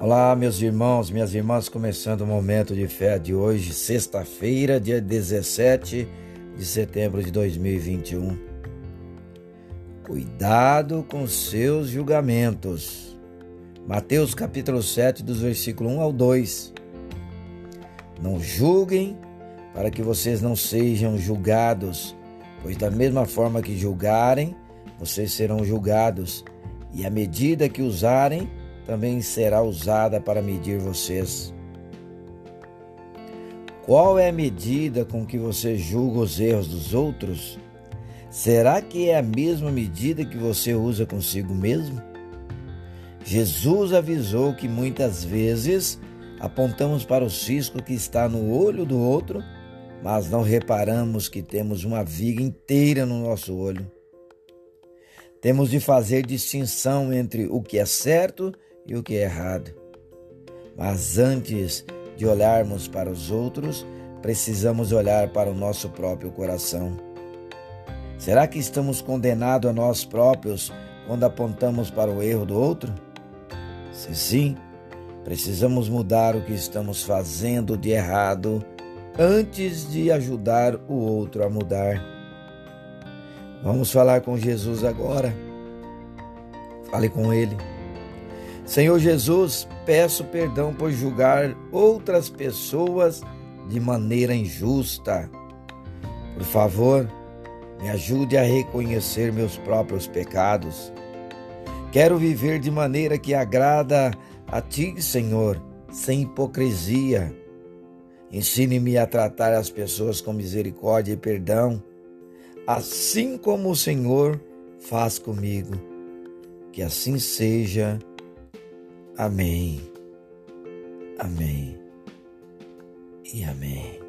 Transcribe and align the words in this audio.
Olá, 0.00 0.34
meus 0.34 0.60
irmãos, 0.60 1.08
minhas 1.08 1.34
irmãs, 1.34 1.68
começando 1.68 2.22
o 2.22 2.26
momento 2.26 2.74
de 2.74 2.88
fé 2.88 3.16
de 3.16 3.32
hoje, 3.32 3.72
sexta-feira, 3.72 4.80
dia 4.80 5.00
17 5.00 6.08
de 6.56 6.64
setembro 6.64 7.22
de 7.22 7.30
2021. 7.30 8.36
Cuidado 10.04 11.06
com 11.08 11.28
seus 11.28 11.90
julgamentos. 11.90 13.16
Mateus 13.86 14.34
capítulo 14.34 14.82
7, 14.82 15.22
dos 15.22 15.40
versículos 15.40 15.92
1 15.92 16.00
ao 16.00 16.12
2. 16.12 16.74
Não 18.20 18.40
julguem 18.40 19.16
para 19.72 19.92
que 19.92 20.02
vocês 20.02 20.42
não 20.42 20.56
sejam 20.56 21.16
julgados, 21.16 22.16
pois 22.62 22.76
da 22.76 22.90
mesma 22.90 23.26
forma 23.26 23.62
que 23.62 23.78
julgarem, 23.78 24.56
vocês 24.98 25.32
serão 25.32 25.64
julgados, 25.64 26.44
e 26.92 27.06
a 27.06 27.10
medida 27.10 27.68
que 27.68 27.80
usarem, 27.80 28.50
também 28.86 29.20
será 29.20 29.62
usada 29.62 30.20
para 30.20 30.42
medir 30.42 30.78
vocês. 30.78 31.52
Qual 33.84 34.18
é 34.18 34.28
a 34.28 34.32
medida 34.32 35.04
com 35.04 35.26
que 35.26 35.36
você 35.36 35.76
julga 35.76 36.20
os 36.20 36.40
erros 36.40 36.68
dos 36.68 36.94
outros? 36.94 37.58
Será 38.30 38.80
que 38.80 39.10
é 39.10 39.18
a 39.18 39.22
mesma 39.22 39.70
medida 39.70 40.24
que 40.24 40.36
você 40.36 40.74
usa 40.74 41.04
consigo 41.04 41.54
mesmo? 41.54 42.02
Jesus 43.24 43.92
avisou 43.92 44.54
que 44.54 44.66
muitas 44.66 45.22
vezes 45.22 46.00
apontamos 46.40 47.04
para 47.04 47.24
o 47.24 47.30
cisco 47.30 47.82
que 47.82 47.94
está 47.94 48.28
no 48.28 48.52
olho 48.52 48.84
do 48.84 48.98
outro, 48.98 49.42
mas 50.02 50.30
não 50.30 50.42
reparamos 50.42 51.28
que 51.28 51.42
temos 51.42 51.84
uma 51.84 52.02
viga 52.02 52.42
inteira 52.42 53.06
no 53.06 53.22
nosso 53.22 53.54
olho. 53.54 53.90
Temos 55.40 55.70
de 55.70 55.78
fazer 55.78 56.24
distinção 56.24 57.12
entre 57.12 57.46
o 57.46 57.62
que 57.62 57.78
é 57.78 57.84
certo 57.84 58.52
e 58.86 58.96
o 58.96 59.02
que 59.02 59.16
é 59.16 59.22
errado. 59.22 59.70
Mas 60.76 61.18
antes 61.18 61.84
de 62.16 62.26
olharmos 62.26 62.88
para 62.88 63.10
os 63.10 63.30
outros, 63.30 63.86
precisamos 64.22 64.92
olhar 64.92 65.28
para 65.28 65.50
o 65.50 65.54
nosso 65.54 65.88
próprio 65.90 66.30
coração. 66.30 66.96
Será 68.18 68.46
que 68.46 68.58
estamos 68.58 69.00
condenados 69.00 69.70
a 69.70 69.72
nós 69.72 70.04
próprios 70.04 70.72
quando 71.06 71.24
apontamos 71.24 71.90
para 71.90 72.10
o 72.10 72.22
erro 72.22 72.46
do 72.46 72.58
outro? 72.58 72.92
Se 73.92 74.14
sim, 74.14 74.56
precisamos 75.24 75.88
mudar 75.88 76.34
o 76.34 76.42
que 76.42 76.52
estamos 76.52 77.02
fazendo 77.02 77.76
de 77.76 77.90
errado 77.90 78.64
antes 79.18 79.90
de 79.90 80.10
ajudar 80.10 80.76
o 80.88 80.94
outro 80.94 81.44
a 81.44 81.50
mudar. 81.50 82.02
Vamos 83.62 83.90
falar 83.90 84.20
com 84.20 84.36
Jesus 84.36 84.84
agora. 84.84 85.34
Fale 86.90 87.08
com 87.08 87.32
Ele. 87.32 87.56
Senhor 88.64 88.98
Jesus, 88.98 89.68
peço 89.84 90.24
perdão 90.24 90.72
por 90.72 90.90
julgar 90.90 91.54
outras 91.70 92.30
pessoas 92.30 93.22
de 93.68 93.78
maneira 93.78 94.34
injusta. 94.34 95.30
Por 96.34 96.44
favor, 96.44 97.08
me 97.80 97.90
ajude 97.90 98.36
a 98.36 98.42
reconhecer 98.42 99.32
meus 99.32 99.58
próprios 99.58 100.06
pecados. 100.06 100.92
Quero 101.92 102.16
viver 102.16 102.58
de 102.58 102.70
maneira 102.70 103.18
que 103.18 103.34
agrada 103.34 104.12
a 104.46 104.60
Ti, 104.60 105.00
Senhor, 105.00 105.62
sem 105.92 106.22
hipocrisia. 106.22 107.32
Ensine-me 108.32 108.96
a 108.96 109.06
tratar 109.06 109.52
as 109.52 109.70
pessoas 109.70 110.20
com 110.20 110.32
misericórdia 110.32 111.12
e 111.12 111.16
perdão, 111.16 111.80
assim 112.66 113.36
como 113.38 113.70
o 113.70 113.76
Senhor 113.76 114.40
faz 114.80 115.18
comigo. 115.18 115.74
Que 116.72 116.82
assim 116.82 117.18
seja. 117.18 117.98
Amém. 119.16 119.80
Amém. 121.18 121.78
E 123.32 123.44
amém. 123.44 124.03